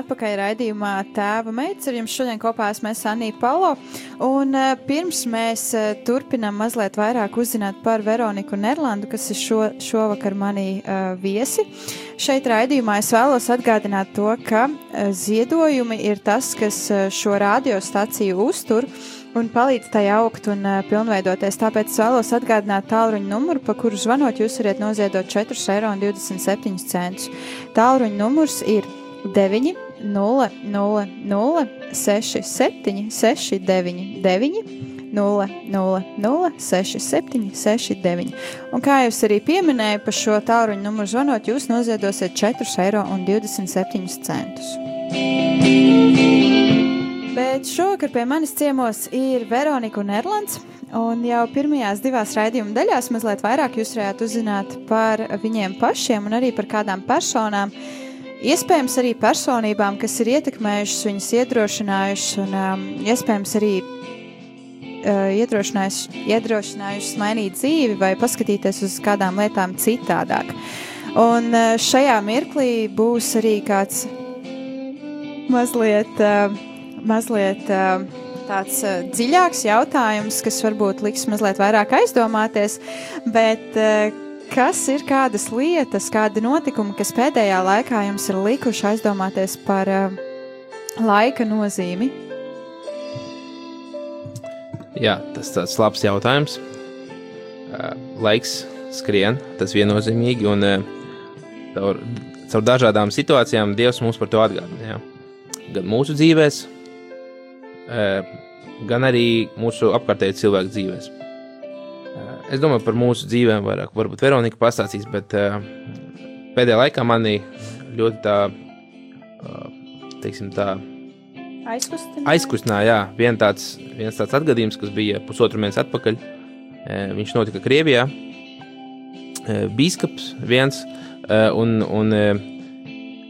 [0.00, 1.88] Atpakaļ raidījumā Tēva meitas.
[1.90, 3.74] Ar jums šodien kopā esmu es Anija Palo.
[4.24, 9.60] Un uh, pirms mēs uh, turpinām mazliet vairāk uzzināt par Veroniku Nerlandu, kas ir šo,
[9.82, 11.66] šovakar manī uh, viesi.
[12.18, 14.64] Šeit raidījumā es vēlos atgādināt to, ka
[15.14, 16.80] ziedojumi ir tas, kas
[17.14, 18.88] šo radiostaciju uztur
[19.36, 21.58] un palīdz tai augt un uh, pilnveidoties.
[21.60, 27.42] Tāpēc vēlos atgādināt tālruņa numuru, pa kuru zvanot, jūs varat noziedot 4,27 eiro.
[27.76, 28.86] Tālruņa numurs ir
[29.34, 34.62] 9, 0, 0, 0, 6, 7, 6, 9, 9,
[35.12, 38.32] 0, 0, 0, 6, 7, 6, 9.
[38.72, 43.02] Un kā jau es arī pieminēju, pa šo tālruņa numuru zvanot, jūs noziedosiet 4,27 eiro.
[47.38, 50.60] Bet šovakar pie manis ciemos ir Veronika un Erlands.
[50.96, 56.38] Un jau pirmajās divās raidījuma daļās mazliet vairāk jūs varētu uzzināt par viņiem pašiem un
[56.38, 57.68] arī par kādām personām,
[58.38, 67.16] Iespējams, arī personībām, kas ir ietekmējušas viņas, iedrošinājušas un um, iespējams arī uh, iedrošinājušas, iedrošinājušas
[67.18, 70.52] mainīt dzīvi vai paskatīties uz kādām lietām citādāk.
[71.18, 74.04] Un uh, šajā mirklī būs arī kāds
[75.50, 76.54] mazliet, uh,
[77.10, 78.06] mazliet uh,
[78.46, 82.78] tāds uh, dziļāks jautājums, kas varbūt liks mazliet vairāk aizdomāties,
[83.34, 89.56] bet uh, kas ir kādas lietas, kādi notikumi, kas pēdējā laikā jums ir likuši aizdomāties
[89.66, 90.16] par uh,
[91.02, 92.10] laika nozīmi?
[94.98, 96.58] Jā, tas tāds labs jautājums.
[97.68, 97.92] Uh,
[98.24, 98.62] Laiks
[98.96, 100.88] skrien, tas viennozīmīgi, un uh,
[101.76, 102.00] caur,
[102.50, 104.94] caur dažādām situācijām Dievs mums par to atgādina.
[104.94, 104.98] jā.
[105.76, 106.64] Gan mūsu dzīvēs,
[107.92, 108.34] uh,
[108.88, 109.28] gan arī
[109.60, 111.17] mūsu apkārtēju cilvēku dzīvēs.
[112.48, 115.58] Es domāju par mūsu dzīvēm, vairāk varbūt Veronika pastāstīs, bet uh,
[116.56, 117.34] pēdējā laikā manī
[117.98, 119.66] ļoti tā, uh,
[120.22, 120.78] teiksim, tā
[121.68, 122.24] Aizkustināt.
[122.32, 126.16] aizkustināja jā, vien tāds, viens tāds atgadījums, kas bija pusotru mēnesi atpakaļ.
[126.88, 128.06] E, Viņš notika Krievijā.
[129.76, 130.78] Bīskaps viens,
[131.28, 132.14] un, un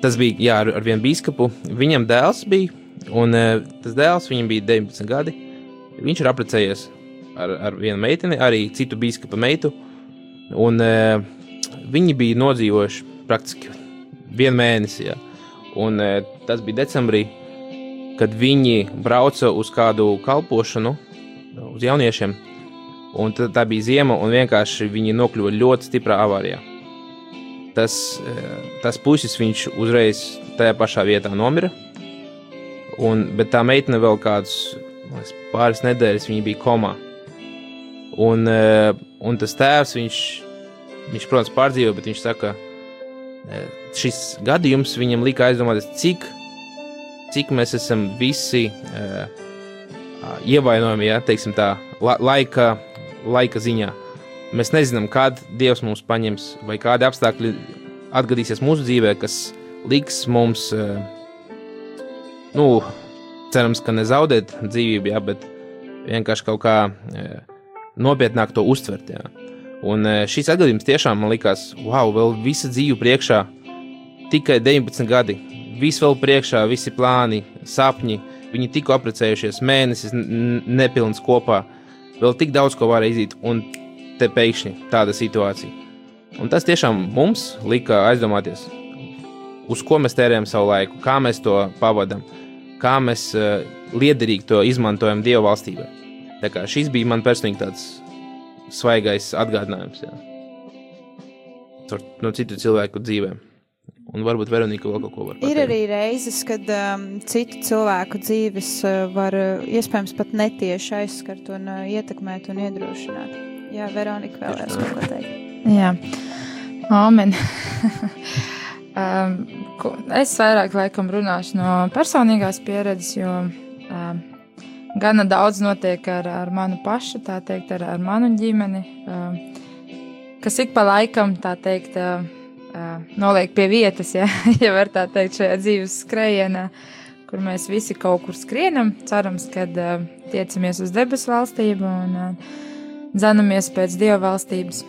[0.05, 1.51] tas bija jā, ar, ar vienu bīskapu.
[1.83, 2.71] Viņam dēls bija,
[3.11, 3.35] un
[3.83, 5.35] tas dēls viņam bija 19 gadi.
[5.99, 6.87] Viņš ir apprecējies
[7.39, 9.73] ar, ar vienu meiteni, arī citu bīskapa meitu.
[10.57, 11.19] Un, e,
[11.93, 13.73] viņi bija nodzīvojuši praktiski
[14.35, 15.09] vienu mēnesi.
[15.11, 15.19] Jā.
[15.79, 17.27] Un, e, tas bija decembrī,
[18.19, 20.97] kad viņi brauca uz kādu kalpošanu,
[21.75, 22.35] uz jauniešiem.
[23.19, 26.59] Un tad, tā bija ziema, un vienkārši viņi nokļuva ļoti stiprā avārijā.
[27.79, 30.19] tas, eh, tas puisis viņš uzreiz
[30.59, 31.71] tajā pašā vietā nomira.
[32.99, 34.75] Un, bet tā meitene vēl kādus
[35.53, 36.97] pāris nedēļas viņa bija komā.
[38.19, 38.93] Un, eh,
[39.23, 40.17] un tas tēvs, viņš,
[41.13, 42.55] viņš protams, pārdzīvoja, bet viņš saka,
[43.47, 46.27] eh, šis gadījums viņam lika aizdomāties, cik,
[47.31, 49.29] cik mēs esam visi uh,
[50.49, 52.79] ievainojami, ja teiksim tā, la, laika,
[53.29, 53.91] laika ziņā.
[54.57, 57.53] Mēs nezinām, kad Dievs mums paņems, vai kādi apstākļi
[58.17, 59.53] atgadīsies mūsu dzīvē, kas
[59.93, 60.71] liks mums,
[62.57, 62.67] nu,
[63.53, 65.45] cerams, ka nezaudēt dzīvību, ja, bet
[66.09, 66.79] vienkārši kaut kā
[67.99, 69.11] nopietnāk to uztvert.
[69.11, 69.27] Ja.
[69.87, 73.43] Un uh, šis atgadījums tiešām man likās, wow, vēl visa dzīve priekšā,
[74.33, 75.39] tikai 19 gadi,
[75.79, 78.21] viss vēl priekšā, visi plāni, sapņi.
[78.49, 81.61] Viņi tikko apprecējušies, mēnesis nepilns kopā,
[82.17, 83.61] vēl tik daudz ko varēja izdarīt, un
[84.19, 85.69] te pēkšņi tāda situācija.
[86.41, 88.65] Un tas tiešām mums lika aizdomāties,
[89.69, 92.25] uz ko mēs tērējam savu laiku, kā mēs to pavadām,
[92.81, 93.61] kā mēs uh,
[93.93, 95.85] liederīgi to izmantojam Dieva valstībā.
[96.43, 97.85] Tā kā šis bija man personīgi tāds
[98.75, 100.13] svaigais atgādinājums jā.
[101.89, 103.39] Caur- no citu cilvēku dzīvēm.
[104.09, 105.51] Un varbūt Veronika vēl kaut ko var pateikt.
[105.53, 111.51] Ir arī reizes, kad um, citu cilvēku dzīves uh, var uh, iespējams pat netieši aizskart
[111.53, 113.35] un uh, ietekmēt un iedrošināt.
[113.77, 115.69] Jā, Veronika vēlēs kaut ko teikt.
[115.69, 115.91] Jā,
[116.89, 117.35] amen.
[119.03, 119.37] um,
[119.83, 124.23] ko- es vairāk laikam runāšu no personīgās pieredzes, jo um,
[125.01, 129.39] gana daudz notiek ar, ar manu pašu, tā teikt, ar, ar manu ģimeni, um,
[130.45, 132.23] kas ik pa laikam, tā teikt, uh,
[132.73, 134.29] uh, noliek pie vietas, ja,
[134.63, 136.69] ja var tā teikt, šajā dzīves skrējienā,
[137.29, 142.55] kur mēs visi kaut kur skrienam, cerams, kad uh, tiecamies uz debesu valstību un uh,
[143.17, 144.85] dzenamies pēc dieva valstības.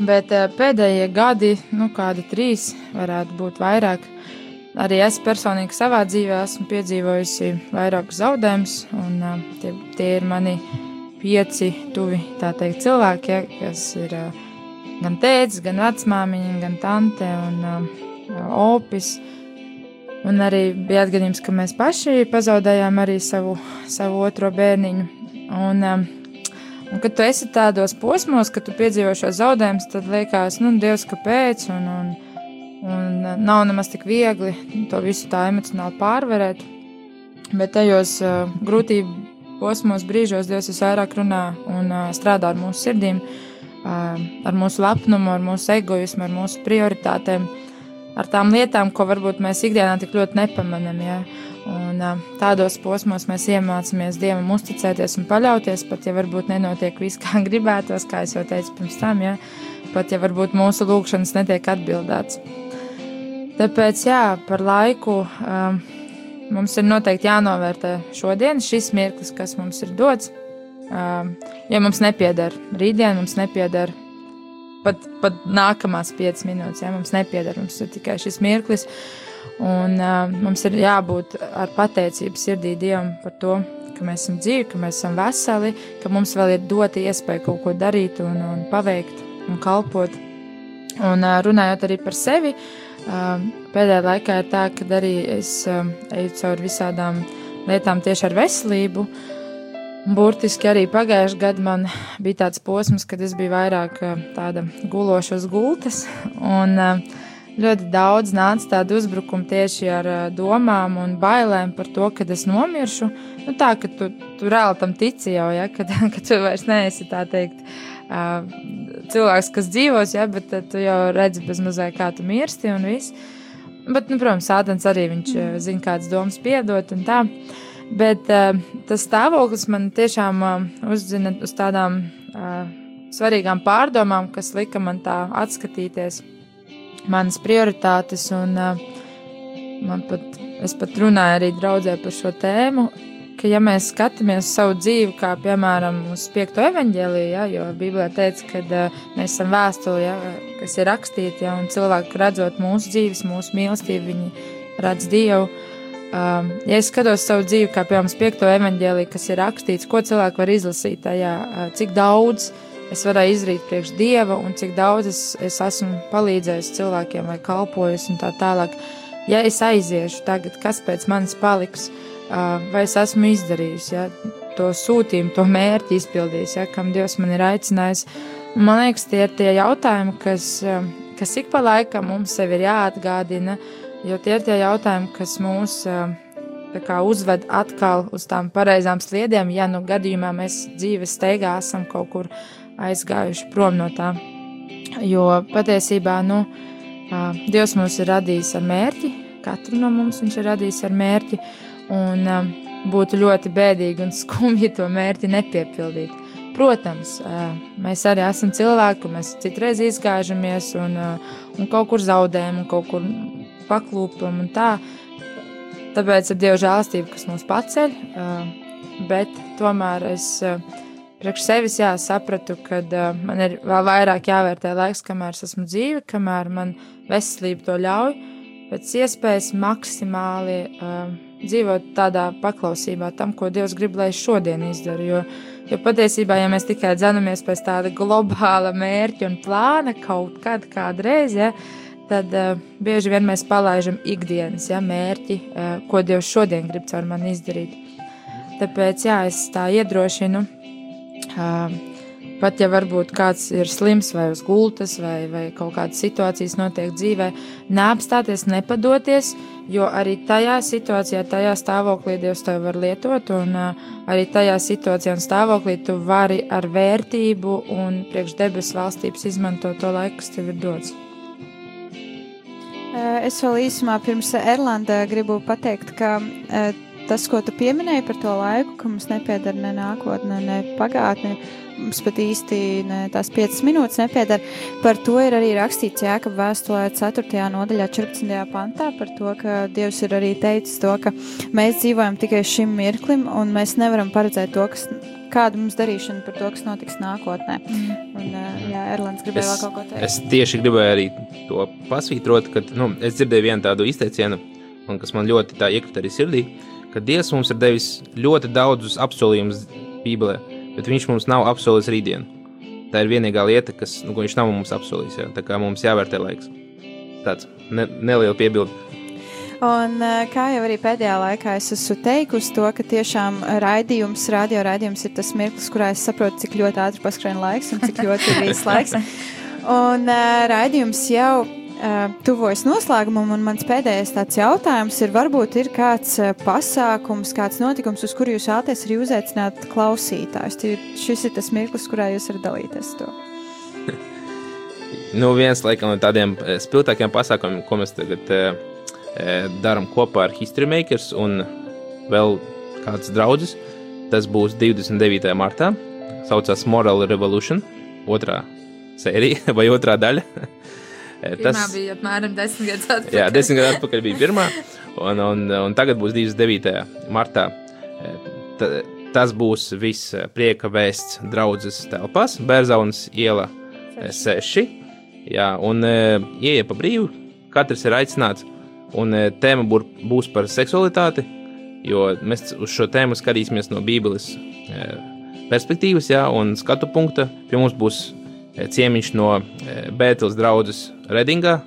[0.00, 4.06] Bet eh, pēdējie gadi, nu, kādi trīs, varētu būt vairāk.
[4.80, 9.18] Arī es personīgi savā dzīvē esmu piedzīvojusi vairākus zaudējumus, un
[9.60, 10.54] tie, tie ir mani
[11.20, 14.16] pieci tuvi teikt, cilvēki, ja, kas ir
[15.02, 17.90] gan tēvs, gan vecmāmiņa, gan tante un
[18.56, 19.18] opis.
[20.22, 23.56] Un arī bija atgadījums, ka mēs paši pazaudējām arī savu,
[23.90, 25.06] savu otro bērniņu.
[25.52, 25.86] Un,
[26.92, 31.06] Un, kad tu esi tādos posmos, kad tu piedzīvo šo zaudējumu, tad liekas, nu, Dievs,
[31.08, 31.64] kāpēc?
[31.72, 32.10] Un, un,
[33.22, 34.52] un nav nemaz tik viegli
[34.90, 36.62] to visu tā emocionāli pārvarēt.
[37.52, 43.20] Bet tajos uh, grūtību posmos, brīžos Dievs visvairāk runā un uh, strādā ar mūsu sirdīm,
[43.22, 44.16] uh,
[44.48, 47.46] ar mūsu lepnumu, ar mūsu egoismu, ar mūsu prioritātēm,
[48.16, 51.04] ar tām lietām, ko varbūt mēs ikdienā tik ļoti nepamanām.
[51.04, 51.20] Ja?
[51.62, 52.00] Un,
[52.40, 58.08] tādos posmos mēs iemācāmies Dievam uzticēties un paļauties, pat ja varbūt nenotiek viss, kā gribētos,
[58.10, 59.36] kā jau teicu pirms tam, ja?
[59.92, 62.61] pat ja varbūt mūsu lūgšanas netiek atbildēts.
[63.58, 65.80] Tāpēc, jā, par laiku um,
[66.52, 70.30] mums ir noteikti jānovērtē šodien šis mirklis, kas mums ir dots.
[70.92, 71.34] Um,
[71.72, 73.92] ja mums nepieder rītdien, mums nepieder
[74.84, 78.86] pat, pat nākamās piecas minūtes, ja mums nepieder, mums ir tikai šis mirklis.
[79.60, 83.58] Un uh, mums ir jābūt ar pateicību sirdī Dievam par to,
[83.92, 87.60] ka mēs esam dzīvi, ka mēs esam veseli, ka mums vēl ir dota iespēja kaut
[87.66, 90.16] ko darīt un, un paveikt un kalpot.
[91.02, 95.86] Un uh, runājot arī par sevi, uh, pēdējā laikā ir tā, ka arī es uh,
[96.14, 97.22] eju cauri visādām
[97.68, 99.06] lietām tieši ar veselību.
[100.16, 101.86] Burtiski arī pagājušajā gadā man
[102.22, 106.04] bija tāds posms, kad es biju vairāk uh, tāda guloša uz gultas.
[106.38, 106.78] Un,
[107.60, 113.08] ļoti daudz nāca tādu uzbrukumu tieši ar domām un bailēm par to, ka es nomiršu.
[113.46, 114.08] Nu, tā, ka tu,
[114.40, 117.60] tu reāli tam tici jau, ja, ka, ka tu vairs neesi tā teikt.
[119.12, 122.84] Cilvēks, kas dzīvos, ja, bet ā, tu jau redzi bez mazliet, kā tu mirsti un
[122.88, 123.14] viss.
[123.82, 127.22] Bet, nu, protams, Sātans arī viņš zina, kādas domas piedot un tā.
[127.92, 128.28] Bet
[128.88, 130.44] tas stāvoklis man tiešām
[130.92, 131.98] uzzina uz tādām
[133.12, 136.22] svarīgām pārdomām, kas lika man tā atskatīties
[137.12, 138.28] manas prioritātes.
[138.36, 138.54] Un,
[139.88, 142.86] man pat, es pat runāju arī draudzē par šo tēmu,
[143.42, 148.46] ka ja mēs skatāmies savu dzīvi, kā piemēram uz piekto evaņģēliju, ja, jo Bībelē teica,
[148.52, 150.14] ka uh, mēs esam vēstuli, ja,
[150.60, 155.48] kas ir rakstīti, ja, un cilvēki redzot mūsu dzīves, mūsu mīlestību, viņi redz Dievu.
[156.12, 160.04] Um, ja es skatos savu dzīvi, kā piemēram uz piekto evaņģēliju, kas ir rakstīts, ko
[160.06, 162.52] cilvēki var izlasīt tajā, uh, cik daudz
[162.94, 168.06] es varēju izdarīt priekš Dieva un cik daudz es, es esmu palīdzējis cilvēkiem vai kalpojis
[168.12, 168.76] un tā tālāk.
[169.30, 172.11] Ja es aiziešu tagad, kas pēc manis paliks, uh,
[172.72, 174.06] vai es esmu izdarījis ja,
[174.56, 178.06] to sūtījumu, to mērķi izpildījis, ja, kam Dievs man ir aicinājis.
[178.56, 180.84] Man liekas, tie ir tie jautājumi, kas uh,
[181.22, 183.54] kas ik pa laikam mums sev ir jāatgādina,
[184.02, 186.10] jo tie ir tie jautājumi, kas mūs uh,
[186.82, 192.10] kā uzved atkal uz tām pareizām sliedēm, ja nu gadījumā mēs dzīves steigā esam kaut
[192.10, 192.30] kur
[192.82, 194.14] aizgājuši prom no tā.
[195.06, 196.42] Jo patiesībā, nu,
[197.52, 199.08] Dievs mūs ir radījis ar mērķi,
[199.44, 201.38] katru no mums viņš ir radījis ar mērķi,
[201.90, 202.40] un ā,
[202.92, 206.18] būtu ļoti bēdīgi un skumji to mērķi nepiepildīt.
[206.56, 207.46] Protams, ā,
[207.80, 211.12] mēs arī esam cilvēki, mēs citreiz izgāžamies un, ā,
[211.56, 213.06] un kaut kur zaudējam, un kaut kur
[213.70, 214.74] paklūpam un tā.
[215.96, 217.90] Tāpēc ir Dieva žēlastība, kas mūs paceļ,
[219.10, 220.24] bet tomēr es
[221.22, 222.80] priekš sevis jā, sapratu, ka
[223.22, 226.72] man ir vēl vairāk jāvērtē laiks, kamēr es esmu dzīve, kamēr man
[227.10, 228.16] veselība to ļauj,
[228.72, 231.12] pēc iespējas maksimāli uh,
[231.44, 235.06] dzīvot tādā paklausībā tam, ko Dievs grib, lai es šodien izdaru.
[235.08, 235.20] Jo,
[235.70, 241.36] jo patiesībā, ja mēs tikai dzenamies pēc tāda globāla mērķa un plāna kaut kad, kādreiz,
[241.38, 241.52] ja,
[242.10, 247.06] tad uh, bieži vien mēs palaidām ikdienas ja, mērķi, uh, ko Dievs šodien grib caur
[247.08, 247.78] mani izdarīt.
[248.62, 250.46] Tāpēc jā, es tā iedrošinu
[251.32, 251.91] Uh,
[252.42, 256.90] pat ja varbūt kāds ir slims vai uz gultas, vai, vai kaut kādas situācijas notiek
[256.96, 257.28] dzīvē,
[257.70, 259.32] neapstāties, nepadoties,
[259.70, 265.14] jo arī tajā situācijā, tajā stāvoklī Dievs tevi var lietot, un uh, arī tajā situācijā
[265.16, 270.50] un stāvoklī tu vari ar vērtību un priekš debesu valstības izmantot to laiku, kas tev
[270.50, 270.92] ir dots.
[272.92, 276.74] Es vēl īsumā pirms Erlanda gribu pateikt, ka eh,
[277.08, 281.36] tas, ko tu pieminēji par to laiku, ka mums nepieder ne nākotne, ne pagātne,
[281.82, 284.42] mums pat īsti ne tās 5 minūtes nepieder.
[284.82, 287.26] Par to ir arī rakstīts Jēkab vēstulē 4.
[287.54, 288.36] nodaļā 14.
[288.52, 291.14] pantā, par to, ka Dievs ir arī teicis to, ka
[291.56, 294.86] mēs dzīvojam tikai šim mirklim, un mēs nevaram paredzēt to, kas,
[295.32, 297.58] kāda mums darīšana par to, kas notiks nākotnē.
[298.12, 300.02] Un, eh, jā, Erlands gribēja vēl kaut ko teikt.
[300.08, 301.06] es tieši gribēju arī
[301.48, 304.38] to pasvītrot, ka nu, es dzirdēju vienu tādu izteicienu,
[304.88, 306.44] un kas man ļoti tā iekrita arī sirdī,
[306.92, 309.64] ka Dievs mums ir devis ļoti daudzus apsolījumus
[310.04, 310.38] Bībelē,
[310.76, 312.40] bet Viņš mums nav apsolījis rītdienu.
[312.92, 315.18] Tā ir vienīgā lieta, kas, nu, ko Viņš nav mums apsolījis.
[315.20, 315.28] Jā.
[315.36, 316.50] Tā kā mums jāvērtē laiks.
[317.24, 318.72] Tāds ne, neliela piebilde.
[319.62, 324.64] Un, eh, kā jau arī pēdējā laikā es esmu teikusi to, ka tiešām raidījums, radio
[324.66, 328.26] raidījums ir tas mirklis, kurā es saprotu, cik ļoti ātri paskrien laiks un cik ļoti
[328.32, 328.96] ir bijis laiks.
[329.62, 331.44] Un uh, raidījums jau
[332.22, 338.04] tuvojas noslēgumam, un mans pēdējais tāds jautājums ir, varbūt ir kāds uh, pasākums, kāds notikums,
[338.06, 340.60] uz kuru jūs vēlaties arī uzaicināt klausītājus.
[341.02, 343.10] Šis ir tas mirklis, kurā jūs varat dalīties to.
[345.12, 348.54] Nu, viens laikam, no tādiem eh, spilgtākiem pasākumiem, ko mēs tagad uh,
[349.64, 351.42] darām kopā ar History Makers un
[352.12, 352.38] vēl
[352.86, 353.56] kāds draugs,
[354.12, 355.34] tas būs 29.
[355.36, 355.72] martā.
[356.30, 357.60] Saucās Moral Revolution,
[358.06, 358.40] otrā
[359.02, 360.24] sērija vai otrā daļa.
[361.22, 363.14] Eh, Tas bija apmēram desmit gadus atpakaļ.
[363.14, 364.46] Jā, desmit gadu atpakaļ bija pirmā,
[364.98, 366.74] un, un, un tagad būs 29.
[367.14, 367.48] martā.
[368.02, 368.68] Eh, Ta,
[369.14, 373.46] tas būs viss eh, prieka vēsts draudzes telpās, Bērzaunas iela
[374.02, 374.66] 6.
[375.32, 377.06] Jā, un ieeja pa brīvu,
[377.54, 378.42] katrs ir aicināts,
[378.98, 381.22] un tēma būr, būs par seksualitāti,
[381.86, 384.32] jo mēs uz šo tēmu skatīsimies no Bībeles
[385.52, 387.28] perspektīvas, jā, un skatu punkta.
[387.48, 388.02] Pie mums būs
[388.74, 389.30] ciemiņš no
[389.94, 391.60] Bēteles draudzes Redingā,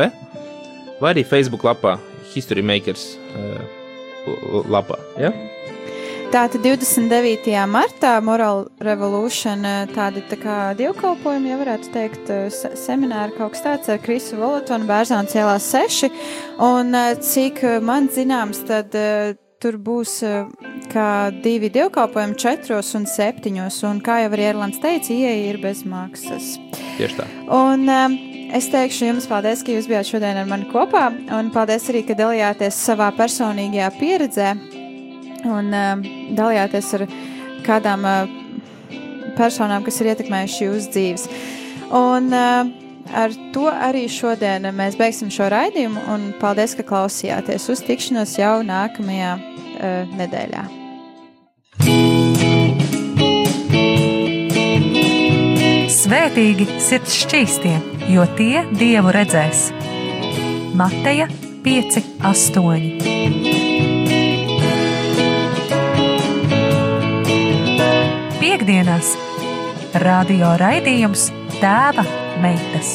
[1.01, 1.93] vai arī Facebook lapā
[2.33, 3.03] History Makers
[4.67, 4.97] lapā.
[5.21, 5.31] Ja?
[6.31, 7.51] Tātad 29.
[7.67, 13.57] martā Moral Revolution eh, tādi tā kā dievkalpojumi, ja varētu teikt, eh, se- semināri kaut
[13.57, 16.07] kas tāds ar Krisu Volotonu Bērzāns ielā 6.
[16.63, 18.95] Un eh, cik man zināms, tad
[19.61, 20.15] tur būs
[20.95, 21.09] kā
[21.43, 23.59] divi dievkalpojumi 4 un 7.
[23.91, 26.55] Un kā jau arī Erlands teica, ieeja ir bez maksas.
[26.97, 27.27] Tieši tā.
[27.51, 27.91] Un
[28.55, 32.15] es teikšu jums paldies, ka jūs bijāt šodien ar mani kopā, un paldies arī, ka
[32.15, 34.55] dalījāties savā personīgajā pieredzē
[35.49, 36.05] un um,
[36.37, 37.07] dalījāties ar
[37.67, 38.37] kādām uh,
[39.39, 41.27] personām, kas ir ietekmējuši jūsu dzīves.
[41.97, 42.71] Un uh,
[43.15, 46.05] ar to arī šodien mēs beigsim šo raidījumu.
[46.13, 47.71] Un paldies, ka klausījāties.
[47.73, 50.67] Uz tikšanos jau nākamajā uh, nedēļā.
[56.01, 57.77] Svētīgi sirds šķīstie,
[58.15, 59.69] jo tie dievu redzēs.
[60.79, 61.29] Mateja
[61.67, 63.10] 5, 8.
[68.61, 69.15] Piektdienās
[70.03, 71.31] radio raidījums
[71.63, 72.05] Tēva
[72.45, 72.91] meitas.